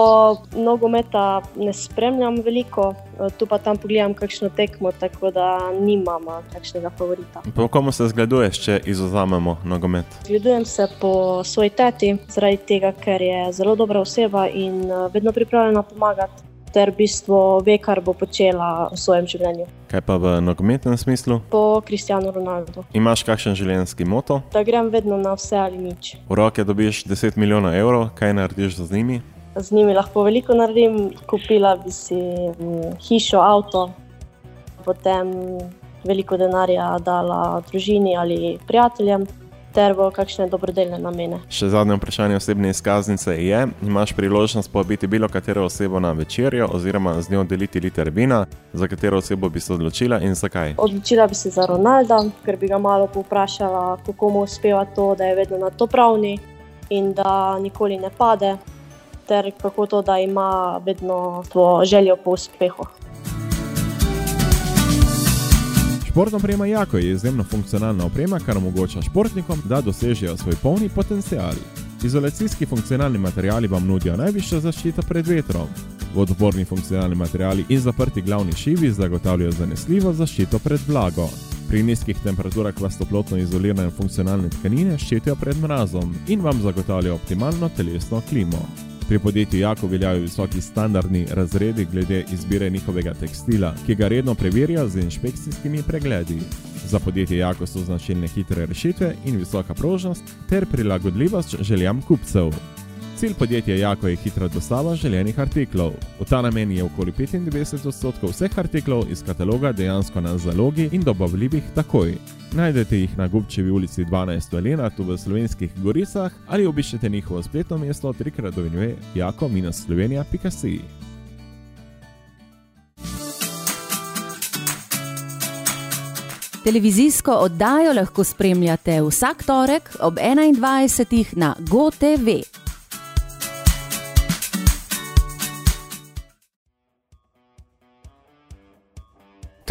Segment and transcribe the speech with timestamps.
[0.56, 2.94] nogometa ne spremljam veliko,
[3.38, 6.24] tu pa tam pogledam kakšno tekmo, tako da nimam
[6.54, 7.42] takšnega favorita.
[7.56, 10.06] Po komu se zgleduješ, če izuzamemo nogomet?
[10.26, 15.32] Zgledujem se po svoji teti, zaradi tega, ker je zelo dobra oseba in eh, vedno
[15.32, 16.55] pripravljena pomagati.
[16.76, 19.64] Ter v bistvu ve, kar bo počela v svojem življenju.
[19.88, 21.38] Kaj pa v nogometnem smislu?
[21.48, 22.84] Po Kristjanu Ronaldu.
[22.92, 24.42] Imaš kakšen življenjski moto?
[24.52, 26.18] Da grem vedno na vse ali nič.
[26.28, 29.22] V roke dobiš 10 milijonov evrov, kaj narediš z njimi?
[29.56, 31.16] Z njimi lahko veliko naredim.
[31.32, 33.88] Kupila bi si mm, hišo, avto,
[34.84, 35.32] potem
[36.04, 39.24] veliko denarja dala družini ali prijateljem,
[39.76, 41.42] ter v kakšne dobrodelne namene.
[41.52, 47.18] Še zadnje vprašanje osebne izkaznice je: imaš priložnost povabiti bilo katero osebo na večerjo oziroma
[47.22, 50.76] z njo deliti liter vina, za katero osebo bi se odločila in zakaj?
[50.78, 55.26] Odločila bi se za Ronalda, ker bi ga malo povprašala, kako mu uspeva to, da
[55.26, 56.38] je vedno na to pravni
[56.90, 58.56] in da nikoli ne pade,
[59.28, 62.86] ter kako to, da ima vedno to željo po uspehu.
[66.16, 71.54] Športna oprema Jako je izjemno funkcionalna oprema, kar omogoča športnikom, da dosežejo svoj polni potencial.
[72.04, 75.68] Izolacijski funkcionalni materiali vam nudijo najvišjo zaščito pred vetrom.
[76.14, 81.30] Vodoporni funkcionalni materiali in zaprti glavni šivi zagotavljajo zanesljivo zaščito pred vlago.
[81.68, 87.70] Pri nizkih temperaturah vas toplotno izolirane funkcionalne tkanine ščitijo pred mrazom in vam zagotavljajo optimalno
[87.78, 88.68] telesno klimo.
[89.08, 94.90] Pri podjetju Jako veljajo visoki standardni razredi glede izbire njihovega tekstila, ki ga redno preverjajo
[94.90, 96.40] z inšpekcijskimi pregledi.
[96.86, 102.52] Za podjetje Jako so značilne hitre rešitve in visoka prožnost ter prilagodljivost željam kupcev.
[103.16, 105.94] Cilj podjetja Jako je hitra dostava želenih artiklov.
[106.20, 111.02] V ta namen je okoli 95 odstotkov vseh artiklov iz kataloga dejansko na zalogi in
[111.02, 112.18] dobavljivih takoj.
[112.54, 117.78] Najdete jih na Gubčevi ulici 12 v Lenartu v slovenskih goricah ali obiščete njihovo spletno
[117.78, 120.80] mesto trikrat dovinjuje jako-slovenija.si.
[126.64, 131.26] Televizijsko oddajo lahko spremljate vsak torek ob 21.
[131.36, 132.65] na GoTV.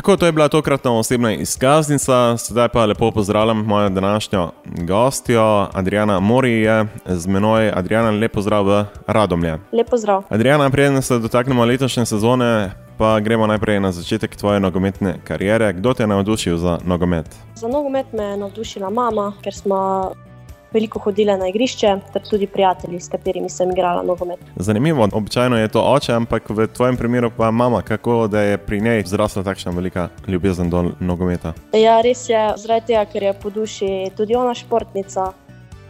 [0.05, 6.21] Tako, to je bila tokratna osebna izkaznica, sedaj pa lepo pozdravljam mojo današnjo gostjo, Adriana
[6.21, 7.71] Mori je z menoj.
[7.75, 9.59] Adriana, lepo zdrav v Radomlje.
[9.73, 10.23] Lepo zdrav.
[10.29, 15.73] Adriana, preden se dotaknemo letošnje sezone, pa gremo najprej na začetek tvoje nogometne kariere.
[15.73, 17.37] Kdo te je navdušil za nogomet?
[17.55, 20.11] Za nogomet me je navdušila mama, ker smo
[20.75, 24.41] veliko hodile na igrišče, ter tudi prijatelji, s katerimi sem igrala nogomet.
[24.57, 28.81] Zanimivo, običajno je to oče, ampak v tvojem primeru pa mama, kako da je pri
[28.81, 31.55] njej zrasla takšna velika ljubezen do nogometa.
[31.73, 35.33] Ja, res je, zaradi tega, ker je po duši tudi ona športnica.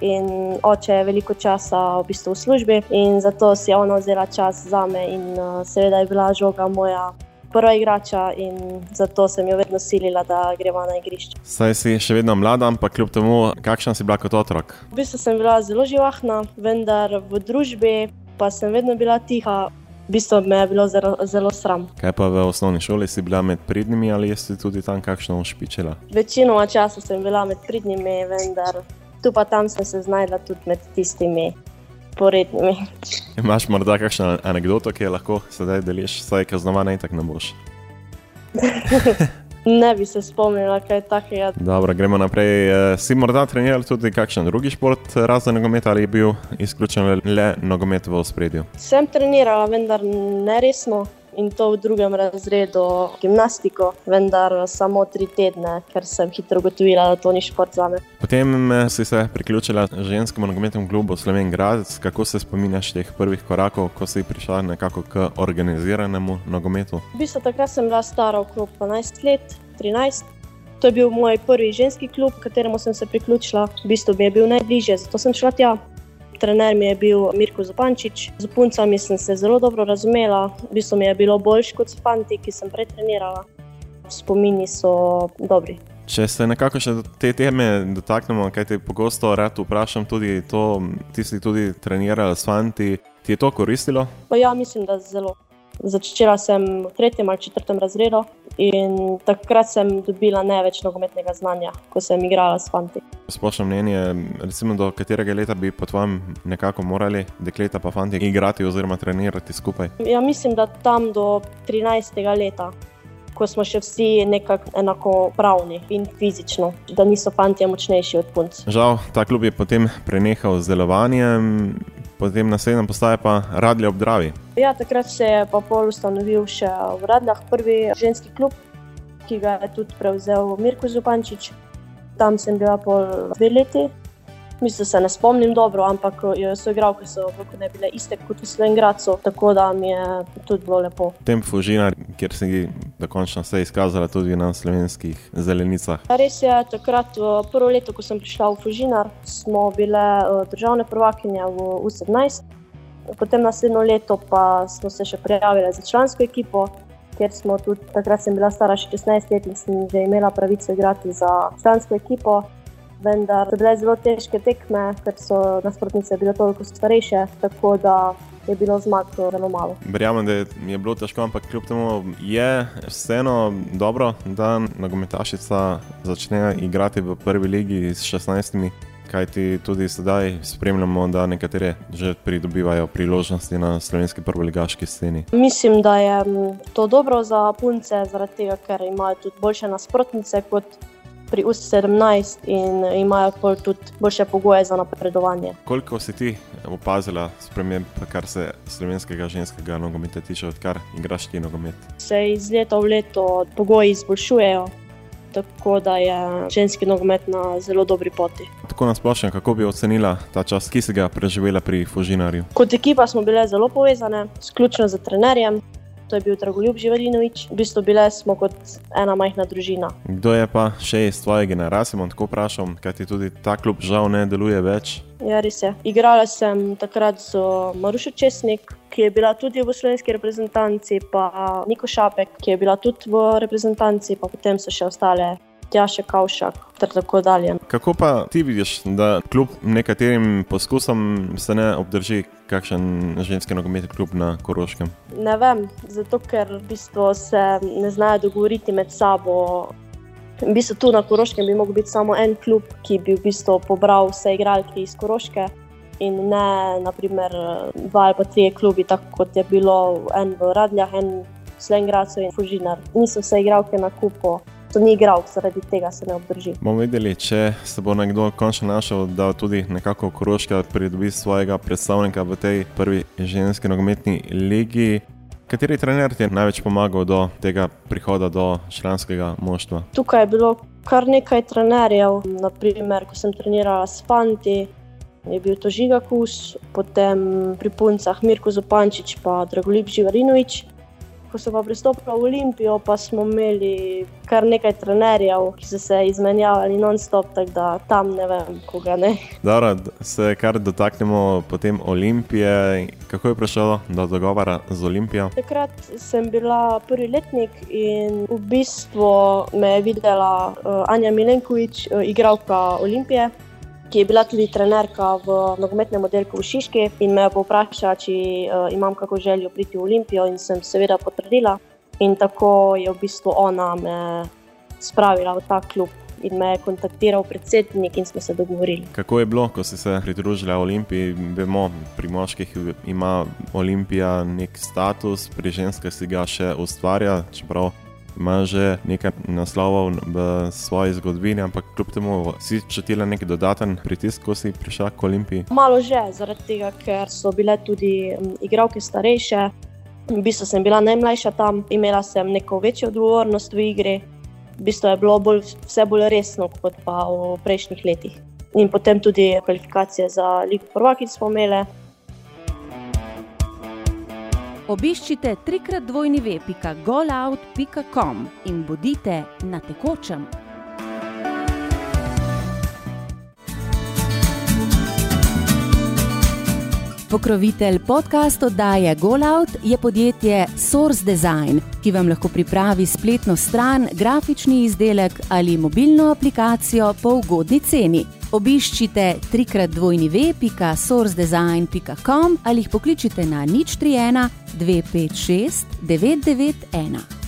[0.04, 4.26] In oče je veliko časa v, bistvu v službi, in zato si je ona vzela
[4.26, 7.12] čas za me, in seveda je bila žoga moja
[7.54, 11.38] prva igrača, in zato sem jo vedno silila, da gremo na igrišče.
[11.46, 14.74] Saj si še vedno mlada, ampak kljub temu, kakšna si bila kot otrok?
[14.90, 17.94] V bistvu sem bila zelo živahna, vendar v družbi
[18.38, 19.70] pa sem vedno bila tiha.
[20.08, 21.86] V bistvu me je bilo zelo, zelo sram.
[22.00, 25.94] Kaj pa v osnovni šoli si bila med pridnimi ali si tudi tam kakšno špičila?
[26.12, 28.82] Večinoma časa sem bila med pridnimi, vendar
[29.24, 31.54] tu pa tam sem se znašla tudi med tistimi
[32.16, 32.76] porednimi.
[33.38, 37.54] Imaš morda kakšno anegdoto, ki jo lahko sedaj deliš, saj kaznovana in tako ne boš?
[39.66, 41.52] Ne bi se spomnila kaj takega.
[41.56, 42.92] Dobro, gremo naprej.
[42.92, 47.54] Eh, Si morda treniral tudi kakšen drugi šport, razen nogometa, ali je bil izključen le
[47.62, 48.64] nogomet v ospredju?
[48.76, 50.04] Sem trenirala, vendar
[50.44, 51.06] ne resno.
[51.36, 57.16] In to v drugem razredu gimnastiko, vendar samo tri tedne, ker sem hitro ugotovila, da
[57.16, 57.98] to ni šport za me.
[58.20, 61.98] Potem eh, si se priključila ženskemu nogometnemu klubu Sloven Gradec.
[61.98, 67.00] Kako se spominjaš teh prvih korakov, ko si prišla nekako k organiziranemu nogometu?
[67.14, 70.24] V bistvu takrat sem bila stara okrog 12 let, 13.
[70.80, 73.66] To je bil moj prvi ženski klub, kateremu sem se priključila.
[73.84, 75.76] V bistvu mi je bil najbližje, zato sem šla tja.
[76.40, 80.98] Trener mi je bil Mirko Zupančič, z puncami sem se zelo dobro razumela, v bistvu
[80.98, 83.44] mi je bilo boljš kot s fanti, ki sem prej trenirala.
[84.10, 85.78] Spomini so dobri.
[86.04, 87.64] Če se nekako še te teme
[87.96, 90.82] dotaknemo, kaj te pogosto rad vprašam, tudi to,
[91.16, 94.04] ti si tudi trenirala s fanti, ti je to koristilo?
[94.28, 95.38] Pa ja, mislim, da zelo.
[95.80, 98.20] Začela sem v tretjem ali četrtem razredu
[98.58, 103.02] in takrat sem dobila največ nogometnega znanja, ko sem igrala s fanti.
[103.28, 104.00] Splošno mnenje,
[104.40, 109.52] recimo do katerega leta bi po tvojem nekako morali dekleta pa fanti igrati oziroma trenirati
[109.52, 109.88] skupaj?
[110.06, 112.38] Ja, mislim, da tam do 13.
[112.38, 112.72] leta.
[113.34, 118.60] ko smo še vsi nekako enakopravni in fizično, da niso fanti močnejši od punc.
[118.70, 121.48] Žal, ta klub je potem prenehal z delovanjem,
[122.24, 124.32] potem naslednja postaja pa Radlja ob Dravi.
[124.56, 128.56] Ja, takrat se je pa pol ustanovil še v Radljah prvi ženski klub,
[129.28, 131.52] ki ga je tudi prevzel Mirko Zupančič.
[132.16, 133.84] Tam sem bila pol dve leti.
[134.60, 136.14] Mislim, se ne spomnim dobro, ampak
[136.56, 138.80] so igralke so ne bile iste kot v Slovenki,
[139.22, 141.12] tako da mi je tudi bilo lepo.
[141.24, 142.68] Tem Fužinar, kjer si
[142.98, 146.00] dokončno se izkazala tudi na slovenskih zelenicah.
[146.08, 147.18] Res je, takrat,
[147.52, 150.06] prvo leto, ko sem prišla v Fužinar, smo bile
[150.50, 152.42] državne prvakinje v U17.
[153.18, 156.68] Potem naslednjo leto pa smo se še prijavili za člansko ekipo.
[157.18, 161.12] Ker smo tudi takrat, sem bila stara 16 let in sem že imela pravico igrati
[161.12, 162.42] za člansko ekipo
[163.04, 167.98] vendar so bile zelo težke tekme, ker so nasprotnice bile toliko starejše, tako da
[168.48, 169.76] je bilo zmag zelo malo.
[169.84, 177.00] Verjamem, da je bilo težko, ampak kljub temu je vseeno dobro, da nogometašica začne igrati
[177.00, 178.70] v prvi ligi s 16.
[179.10, 185.24] Kaj ti tudi sedaj spremljamo, da nekatere že pridobivajo priložnosti na slovenski prvoligaški sceni?
[185.32, 186.24] Mislim, da je
[186.72, 190.64] to dobro za punce, zaradi tega, ker imajo tudi boljše nasprotnice kot
[191.30, 195.54] pri U17 in imajo tudi boljše pogoje za napredovanje.
[195.64, 196.36] Koliko si ti
[196.68, 201.74] opazila sprememb, kar se slovenskega ženskega nogometa tiče, odkar igraš ti nogomet?
[201.98, 204.66] Se iz leta v leto pogoji izboljšujejo.
[205.34, 208.44] Tako da je ženski nogomet na zelo dobri poti.
[208.68, 212.44] Tako nasplošno, kako bi ocenila ta čas, ki si ga preživela pri Fužinarju?
[212.54, 215.60] Kot ekipa smo bile zelo povezane, sključno z trenerjem
[216.08, 217.48] to je bil Dragoljub Živalinovič.
[217.50, 218.54] V bistvu bile smo kot
[218.96, 219.90] ena majhna družina.
[220.08, 223.80] Kdo je pa še iz tvoje generacije, bom tako vprašal, kaj ti tudi ta klub
[223.84, 225.00] žal ne deluje več?
[225.24, 225.72] Ja, res je.
[225.88, 227.40] Igrala sem takrat z
[227.80, 232.76] Marušo Česnik, ki je bila tudi v slovenski reprezentanci, pa Niko Šapek, ki je bila
[232.76, 235.34] tudi v reprezentanci, pa potem so še ostale
[235.74, 237.54] Tjaša Kavšak ter tako dalje.
[237.66, 244.08] Kako pa ti vidiš, da kljub nekaterim poskusom se ne obdrži kakšen ženski nogometni klub
[244.12, 244.90] na Koroškem?
[245.18, 249.68] Ne vem, zato ker v bistvu se ne znajo dogovoriti med sabo.
[250.42, 253.58] V bistvu tu na Koroškem bi lahko bil samo en klub, ki bi v bistvu
[253.66, 255.48] pobral vse igralke iz Koroške.
[256.02, 256.46] In ne,
[256.82, 257.34] naprimer,
[257.74, 262.22] dva ali pa tri klubi, tako kot je bilo en v Radljah, en v Slengradu
[262.22, 262.82] in Fužinar.
[262.94, 264.40] Niso vse igralke na kupu
[264.74, 266.56] to ni igral, zaradi tega se ne obdrži.
[266.60, 272.22] Bomo videli, če se bo nekdo končno našel, da tudi nekako Koroška pridobi svojega predstavnika
[272.22, 275.00] v tej prvi ženski nogometni ligi.
[275.46, 279.84] Kateri trener ti je največ pomagal do tega prihoda do članskega moštva?
[279.94, 284.64] Tukaj je bilo kar nekaj trenerjev, naprimer, ko sem trenirala s Fanti.
[285.30, 290.73] Je bil to Žiga Kus, potem pri puncah Mirko Zopančič in Dragolip Živarinovič
[291.34, 295.98] ko so pa pristopili v Olimpijo, pa smo imeli kar nekaj trenerjev, ki so se
[296.06, 299.16] izmenjavali non-stop, tako da tam ne vem, koga ne.
[299.42, 302.86] Dobro, se kar dotaknemo potem Olimpije.
[303.10, 305.30] Kako je prišlo do dogovora z Olimpijo?
[305.34, 309.10] Takrat sem bila prvi letnik in v bistvu
[309.58, 313.30] me je videla uh, Anja Milenkovič, uh, igralka Olimpije
[313.94, 318.66] ki je bila tudi trenerka v nogometnem oddelku v Šiški in me povprašala, če uh,
[318.74, 321.60] imam kako željo priti v Olimpijo, in sem seveda potrdila.
[322.02, 323.98] In tako je v bistvu ona me
[324.82, 325.94] spravila v ta klub.
[326.26, 328.88] In me je kontaktiral predsednik, in smo se dogovorili.
[328.98, 331.14] Kako je bilo, ko si se pridružila Olimpiji?
[331.36, 332.50] Vemo, pri moških
[332.90, 333.22] ima
[333.52, 337.70] Olimpija nek status, pri ženskah si ga še ustvarja, čeprav
[338.16, 340.16] ima že nekaj naslovov v
[340.52, 345.44] svoji zgodovini, ampak kljub temu si čutila neki dodaten pritisk, ko si prišla k Olimpiji?
[345.50, 349.50] Malo že, zaradi tega, ker so bile tudi igralke starejše.
[350.10, 353.96] V bistvu sem bila najmlajša tam, imela sem neko večjo odgovornost v igri.
[354.58, 358.14] V bistvu je bilo bolj, vse bolj resno kot pa v prejšnjih letih.
[358.54, 361.64] In potem tudi kvalifikacije za Ligo Prvakic smo imeli.
[364.68, 370.24] Obiščite trikrat dvojni web.golout.com in bodite na tekočem.
[377.10, 384.64] Pokrovitelj podcast oddaje GoLout je podjetje Source Design, ki vam lahko pripravi spletno stran, grafični
[384.64, 388.06] izdelek ali mobilno aplikacijo po ugodni ceni.
[388.34, 397.23] Obiščite trikrat dvojni web.sourcedesign.com ali jih pokličite na nič 31 256 991.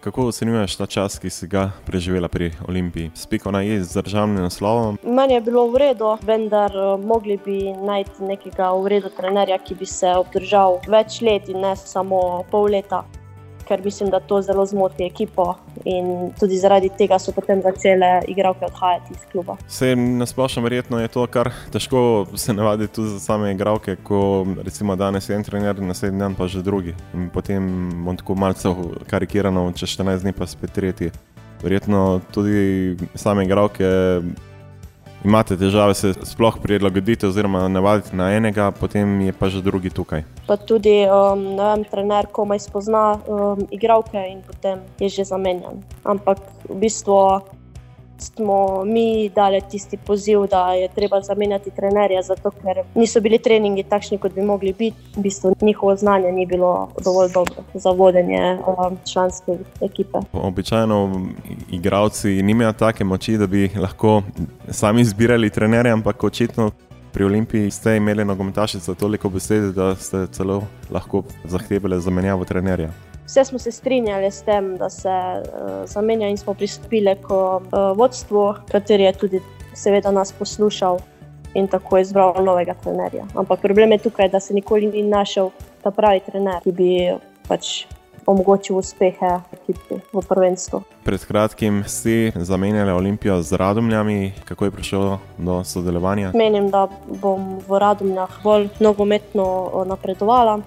[0.00, 3.10] Kako ocenjuješ ta čas, ki si ga preživela pri Olimpiji?
[3.14, 4.96] Spiko na je z državnim naslovom?
[5.04, 9.76] Meni je bilo v redu, vendar uh, mogli bi najti nekega v redu trenerja, ki
[9.76, 13.04] bi se obdržal več let in ne samo pol leta
[13.70, 18.66] ker mislim, da to zelo zmoti ekipo in tudi zaradi tega so potem začele igralke
[18.66, 19.56] odhajati iz kluba.
[19.68, 24.46] Se na splošno verjetno je to kar težko se navaditi tudi za same igralke, ko
[24.64, 26.94] recimo danes je en trener, naslednji dan pa že drugi.
[27.14, 28.74] In potem bom tako malce
[29.06, 31.12] karikirano, če 14 dni pa spet tretji.
[31.62, 33.86] Verjetno tudi same igralke
[35.24, 40.24] imate težave se sploh prilagoditi oziroma navaditi na enega, potem je pa že drugi tukaj.
[40.46, 45.82] Pa tudi um, vem, trener komaj spozna um, igralke in potem je že zamenjan.
[46.04, 47.40] Ampak v bistvu
[48.20, 53.82] smo mi dali tisti poziv, da je treba zamenjati trenerja, zato ker niso bili treningi
[53.82, 54.96] takšni, kot bi mogli biti.
[55.16, 60.18] V bistvu njihovo znanje ni bilo dovolj dobro za vodenje um, članske ekipe.
[60.32, 61.26] Običajno
[61.70, 64.22] igravci nimajo take moči, da bi lahko
[64.70, 66.70] sami izbirali trenerja, ampak očitno.
[67.12, 72.90] Pri Olimpiji ste imeli nogometašice toliko besede, da ste celo lahko zahtevali zamenjavo trenerja.
[73.30, 77.62] Vse smo se strinjali s tem, da se uh, zamenja in smo pristopili k uh,
[77.96, 79.40] vodstvu, kateri je tudi
[79.74, 80.98] seveda nas poslušal
[81.54, 83.26] in tako izbral novega trenerja.
[83.34, 85.50] Ampak problem je tukaj, da se nikoli ni našel
[85.82, 86.90] ta pravi trener, ki bi
[87.48, 87.86] pač
[88.26, 90.82] omogočil uspehe ekipi v prvenstvu.
[91.04, 94.32] Pred kratkim si zamenjali Olimpijo z Radomljami.
[94.44, 96.32] Kako je prišlo do sodelovanja?
[96.34, 100.58] Menim, da bom v Radomljah bolj nogometno napredovala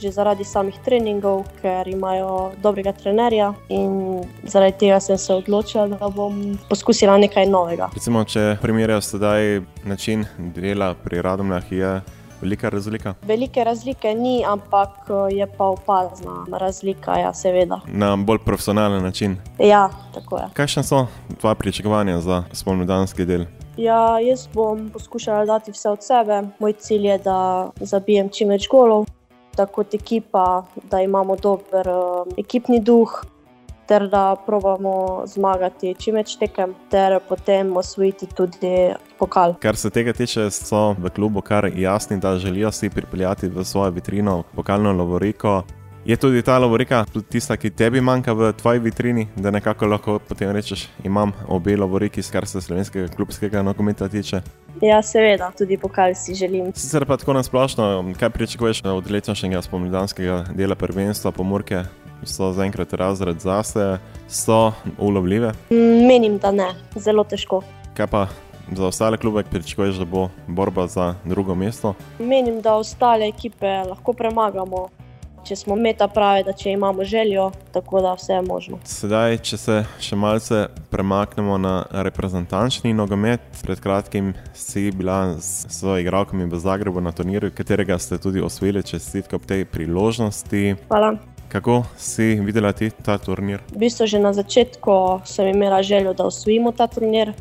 [0.00, 6.08] že zaradi samih treningov, ker imajo dobrega trenerja in zaradi tega sem se odločila, da
[6.08, 7.90] bom poskusila nekaj novega.
[7.94, 11.92] Recimo, če primerjajo sedaj način dela pri Radomljah, je
[12.40, 13.14] velika razlika?
[13.22, 17.80] Velike razlike ni, ampak je pa opazna razlika, ja, seveda.
[17.86, 19.36] Na bolj profesionalen način.
[19.58, 20.48] Ja, tako je.
[20.54, 21.06] Kakšne so
[21.40, 23.44] tvoje pričakovanja za spomladanski del?
[23.76, 26.42] Ja, jaz bom poskušala dati vse od sebe.
[26.58, 29.06] Moj cilj je, da zabijem čim več golov
[29.58, 33.18] da kot ekipa, da imamo dober uh, ekipni duh,
[33.88, 38.74] ter da pravimo zmagati čim več tekem, ter potem osvojiti tudi
[39.18, 39.56] pokal.
[39.62, 43.96] Kar se tega tiče, so v klubu kar jasni, da želijo si pripeljati v svojo
[43.96, 45.62] vitrino pokalno Lovoriko.
[46.04, 50.50] Je tudi ta Lovorika, tista, ki tebi manjka v tvoji vitrini, da nekako lahko potem
[50.54, 54.40] rečeš, imam obe Lovoriki, kar se slovenskega klubskega nogometa tiče.
[54.82, 56.72] Ja, seveda, tudi pokal si želim.
[56.74, 61.82] Sicer pa tako nasplošno, kaj pričakuješ od letošnjega spomladanskega dela prvenstva, pomorke
[62.22, 65.52] so zaenkrat razred zase, so ulovljive?
[65.70, 67.62] Mm, menim, da ne, zelo težko.
[67.96, 68.26] Kaj pa
[68.72, 71.94] za ostale klube, pričakuješ, da bo borba za drugo mesto?
[72.18, 74.88] Menim, da ostale ekipe lahko premagamo
[75.48, 78.78] če smo meta pravi, da če imamo željo, tako da vse je možno.
[78.84, 86.04] Sedaj, če se še malce premaknemo na reprezentančni nogomet, pred kratkim si bila s svojimi
[86.04, 90.76] igralkami v Zagrebu na turnirju, katerega ste tudi osvojili, čestitke ob tej priložnosti.
[90.90, 91.16] Hvala.
[91.48, 93.64] Kako si videla ti ta turnir?
[93.72, 97.32] V bistvu že na začetku sem imela željo, da osvojimo ta turnir.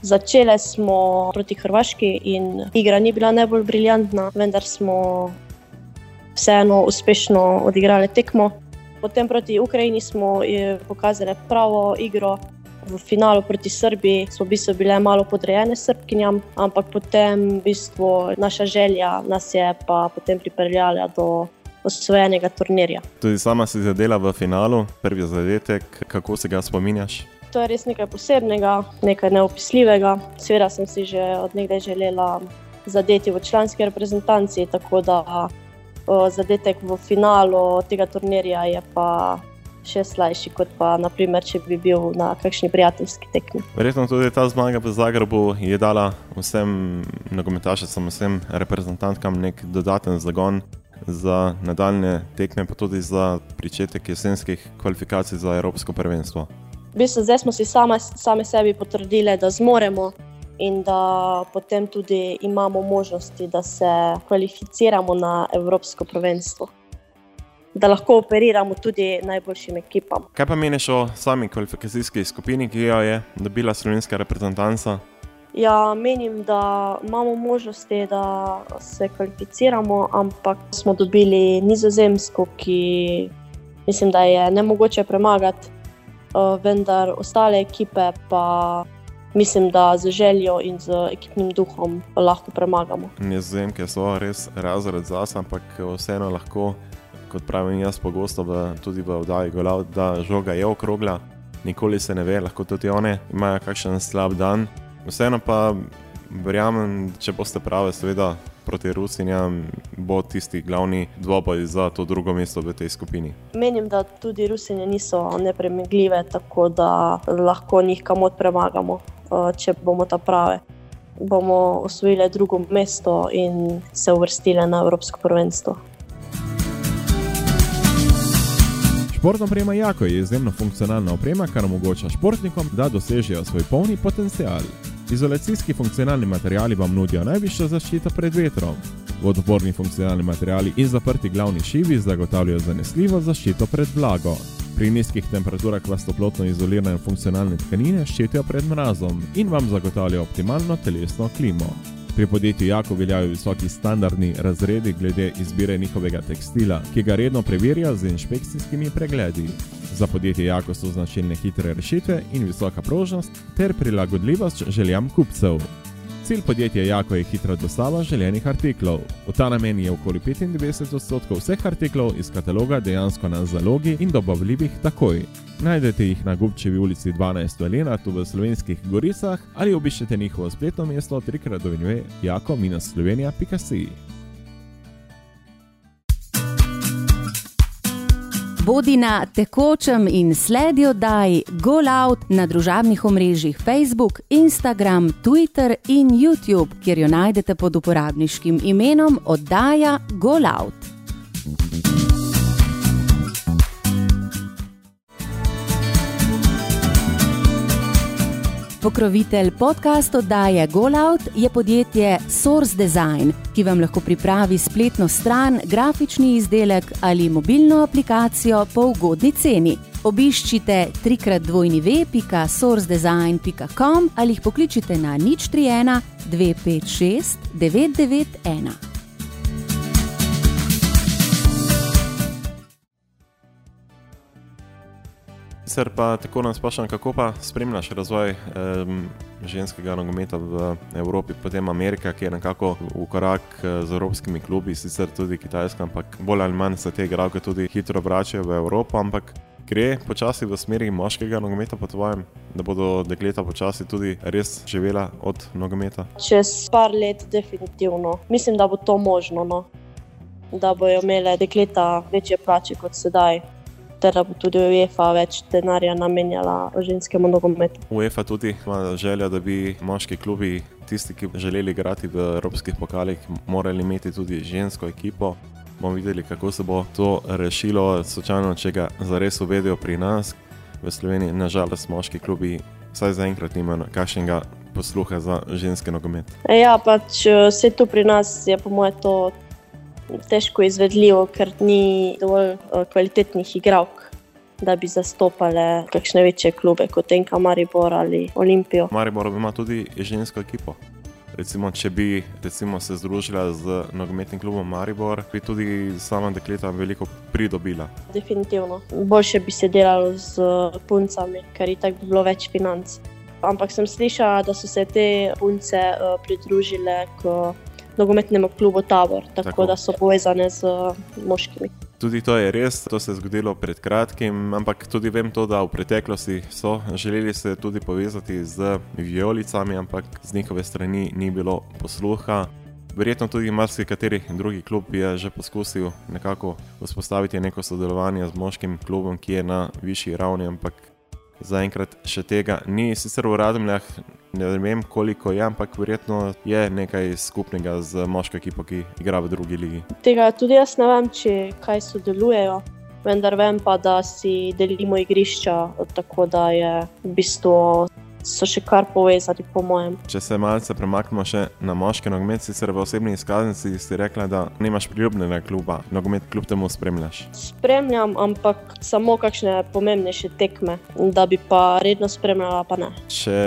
[0.00, 5.28] Začeli smo proti Hrvaški in igra ni bila najbolj briljantna, vendar smo
[6.40, 8.50] vseeno uspešno odigrali tekmo.
[9.00, 10.40] Potem proti Ukrajini smo
[10.88, 12.38] pokazali pravo igro.
[12.88, 18.32] V finalu proti Srbiji smo v bistvu bile malo podrejene srbkinjam, ampak potem v bistvu
[18.40, 21.46] naša želja nas je pa potem pripeljala do
[21.84, 23.00] osvojenega turnirja.
[23.20, 27.26] Tudi sama si zadela v finalu, prvi zadetek, kako se ga spominjaš?
[27.52, 30.16] To je res nekaj posebnega, nekaj neopisljivega.
[30.38, 32.40] Seveda sem si že od nekdaj želela
[32.86, 35.48] zadeti v članski reprezentanci, tako da
[36.30, 39.38] zadetek v finalu tega turnirja je pa
[39.86, 43.62] še slajši, kot pa naprimer, če bi bil na kakšni prijateljski tekmi.
[43.76, 47.00] Verjetno tudi ta zmaga v Zagrebu je dala vsem
[47.32, 50.62] nogometašem, vsem reprezentantkam nek dodaten zagon.
[51.08, 56.44] Za nadaljne tekme, pa tudi za začetek jesenskih kvalifikacij za Evropsko prvenstvo.
[56.92, 60.10] V bistvu, zdaj smo si same, same sebi potrdili, da zmoremo
[60.60, 66.68] in da potem tudi imamo možnosti, da se kvalificiramo na Evropsko prvenstvo.
[67.74, 70.26] Da lahko operiramo tudi najboljšim ekipam.
[70.34, 74.98] Kaj pa meniš o sami kvalifikacijski skupini, ki jo je dobila slovenska reprezentanca?
[75.54, 83.30] Ja, menim, da imamo možnosti, da se kvalificiramo, ampak smo dobili Nizozemsko, ki
[83.86, 88.84] mislim, da je ne mogoče premagati, eh, vendar ostale ekipe pa
[89.34, 93.10] mislim, da z željo in z ekipnim duhom lahko premagamo.
[93.18, 95.62] Nizozemke so res razred zase, ampak
[95.96, 96.74] vseeno lahko
[97.30, 101.20] kot pravim jaz pogosto v, tudi v oddaji Golav, da žoga je okrogla,
[101.64, 104.66] nikoli se ne ve, lahko tudi one imajo kakšen slab dan.
[105.06, 105.74] Vseeno pa
[106.30, 108.34] verjamem, če boste prave, seveda
[108.66, 109.62] proti Rusinjam,
[109.96, 113.32] bo tisti glavni dvoboj za to drugo mesto v tej skupini.
[113.54, 119.00] Menim, da tudi Rusinje niso nepremagljive, tako da lahko njih kamot premagamo,
[119.56, 120.60] če bomo ta prave.
[121.20, 125.76] Bomo osvojili drugo mesto in se uvrstili na Evropsko prvenstvo.
[129.20, 134.60] Športna oprema Jako je izjemno funkcionalna oprema, kar omogoča športnikom, da dosežejo svoj polni potencial.
[135.10, 138.74] Izolacijski funkcionalni materiali vam nudijo najvišjo zaščito pred vetrom.
[139.22, 144.36] Vodoporni funkcionalni materiali in zaprti glavni šivi zagotavljajo zanesljivo zaščito pred vlago.
[144.80, 150.76] Pri nizkih temperaturah vas toplotno izolirane funkcionalne tkanine ščitijo pred mrazom in vam zagotavljajo optimalno
[150.84, 151.68] telesno klimo.
[152.16, 157.96] Pri podjetju Jako veljajo visoki standardni razredi glede izbire njihovega tekstila, ki ga redno preverjajo
[157.96, 159.48] z inšpekcijskimi pregledi.
[159.92, 165.60] Za podjetje Jako so značilne hitre rešitve in visoka prožnost ter prilagodljivost željam kupcev.
[166.30, 168.98] Cilj podjetja Jako je hitra dostava željenih artiklov.
[169.26, 174.10] V ta namen je okoli 95 odstotkov vseh artiklov iz kataloga dejansko na zalogi in
[174.10, 175.24] dobavljivih takoj.
[175.60, 180.86] Najdete jih na Gubčevi ulici 12 v Lenartu v slovenskih Goricah ali obiščete njihovo spletno
[180.86, 184.09] mesto trikrat dovinjuje jako-slovenija.com.
[188.70, 196.10] Bodi na tekočem in sledi oddaji Go Out na družabnih omrežjih Facebook, Instagram, Twitter in
[196.14, 202.09] YouTube, kjer jo najdete pod uporabniškim imenom oddaja Go Out.
[208.82, 216.36] Pokrovitelj podcast oddaje GoLout je podjetje Source Design, ki vam lahko pripravi spletno stran, grafični
[216.36, 219.78] izdelek ali mobilno aplikacijo po ugodni ceni.
[220.04, 227.22] Obiščite trikrat dvojni web.sourcedesign.com ali jih pokličite na nič 31 256
[227.54, 228.89] 991.
[235.70, 239.04] Sicer pa tako nas sprašujem, kako pa spremljaš razvoj um,
[239.46, 244.74] ženskega nogometa v Evropi, potem Amerika, ki je nekako v korak eh, z evropskimi klubi,
[244.74, 248.98] sicer tudi Kitajska, ampak bolj ali manj se te igralke tudi hitro vračajo v Evropo,
[248.98, 249.30] ampak
[249.68, 255.06] gre počasi v smeri moškega nogometa, po tvojem, da bodo dekleta počasi tudi res živela
[255.22, 256.08] od nogometa?
[256.18, 258.18] Čez par let, definitivno.
[258.28, 259.44] Mislim, da bo to možno.
[259.44, 259.64] No?
[260.50, 263.59] Da bojo imele dekleta večje plače kot sedaj
[264.00, 267.80] ter da bo tudi UEFA več denarja namenjala ženskemu nogometu.
[267.90, 273.18] UEFA tudi ima željo, da bi moški klubi, tisti, ki želeli igrati v evropskih pokalih,
[273.46, 275.36] morali imeti tudi žensko ekipo.
[275.80, 280.34] Bomo videli, kako se bo to rešilo, sočasno, če ga zares uvedijo pri nas.
[280.82, 282.58] V Sloveniji, nažalost, moški klubi,
[282.92, 284.40] vsaj zaenkrat, nimajo kakšnega
[284.74, 286.24] posluha za ženske nogomet.
[286.48, 289.14] Ja, pač vse eh, to pri nas je, po mojem, to
[290.28, 294.06] težko izvedljivo, ker ni dovolj uh, kvalitetnih igralk,
[294.60, 298.88] da bi zastopale kakšne večje klube kot Enka, Maribor ali Olimpijo.
[298.90, 300.74] Maribor ima tudi žensko ekipo.
[301.36, 307.06] Recimo, če bi recimo, se združila z nogometnim klubom Maribor, bi tudi sama dekleta veliko
[307.32, 307.86] pridobila.
[308.12, 308.80] Definitivno.
[308.90, 310.42] Boljše bi se delalo z
[310.88, 312.98] puncami, ker je tako bi bilo več financ.
[313.40, 317.38] Ampak sem slišala, da so se te punce uh, pridružile k
[318.00, 321.70] nogometnemu klubu Tabor, tako, tako da so povezane z uh, moškimi.
[322.00, 325.60] Tudi to je res, to se je zgodilo pred kratkim, ampak tudi vem to, da
[325.62, 331.60] v preteklosti so želeli se tudi povezati z vijolicami, ampak z njihove strani ni bilo
[331.78, 332.46] posluha.
[332.96, 339.18] Verjetno tudi marsikateri drugi klub je že poskusil nekako vzpostaviti neko sodelovanje z moškim klubom,
[339.18, 340.74] ki je na višji ravni, ampak
[341.40, 342.90] zaenkrat še tega ni.
[342.96, 343.86] Sicer v Radmljah
[344.38, 349.32] ne vem, koliko je, ampak verjetno je nekaj skupnega z moško ekipo, ki igra v
[349.32, 349.80] drugi ligi.
[350.06, 352.60] Tega tudi jaz ne vem, če kaj sodelujejo.
[353.04, 355.56] Vendar vem pa, da si delimo igrišča,
[355.96, 356.72] tako da je
[357.04, 357.88] v bistvu
[358.26, 359.96] so še kar povezani, po mojem.
[360.10, 364.46] Če se malce premaknemo še na moški nogomet, sicer v osebni izkaznici si rekla, da
[364.62, 367.24] nimaš priljubljenega kluba, nogomet kljub temu spremljaš.
[367.36, 372.92] Spremljam, ampak samo kakšne pomembnejše tekme, da bi pa redno spremljala, pa ne.
[373.10, 373.38] Če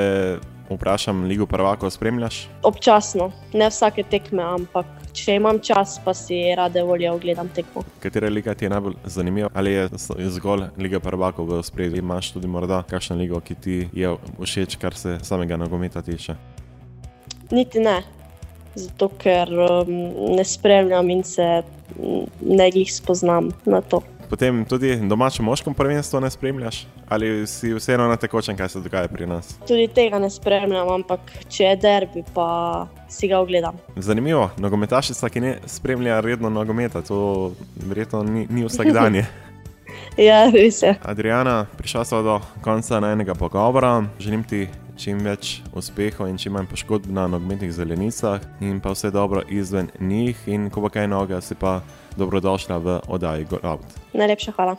[0.76, 2.48] vprašam, Ligo Prvako spremljaš?
[2.64, 7.84] Občasno, ne vsake tekme, ampak če imam čas, pa si rade volje ogledam tekmo.
[8.02, 9.50] Katera liga ti je najbolj zanimiva?
[9.54, 9.90] Ali je
[10.38, 11.98] zgolj Liga Prvako v spredju?
[12.02, 16.36] Imaš tudi morda kakšno ligo, ki ti je všeč, kar se samega nogometa tiče?
[17.52, 18.02] Niti ne.
[18.76, 19.90] zato ker um,
[20.36, 21.62] ne spremljam in se
[22.42, 24.02] ne jih spoznam na to.
[24.30, 29.08] Potem tudi domače moško prvenstvo ne spremljaš, ali si vseeno na tekočem, kaj se dogaja
[29.08, 29.56] pri nas?
[29.68, 33.78] Tudi tega ne spremljam, ampak če je derbi, pa si ga ogledam.
[33.96, 39.22] Zanimivo, nogometašica, ki ne spremlja redno nogometa, to verjetno ni, ni vsak dan.
[40.30, 40.96] ja, res je.
[41.04, 44.04] Adriana, prišla smo do konca enega pogovora.
[44.20, 49.12] Želim ti čim več uspehov in čim manj poškodb na nogometnih zelenicah, in pa vse
[49.12, 50.38] dobro izven njih.
[50.48, 51.82] In ko bo kaj noga, si pa
[52.18, 53.86] dobrodošla v oddaji Go Out.
[54.14, 54.76] Najlepša hvala.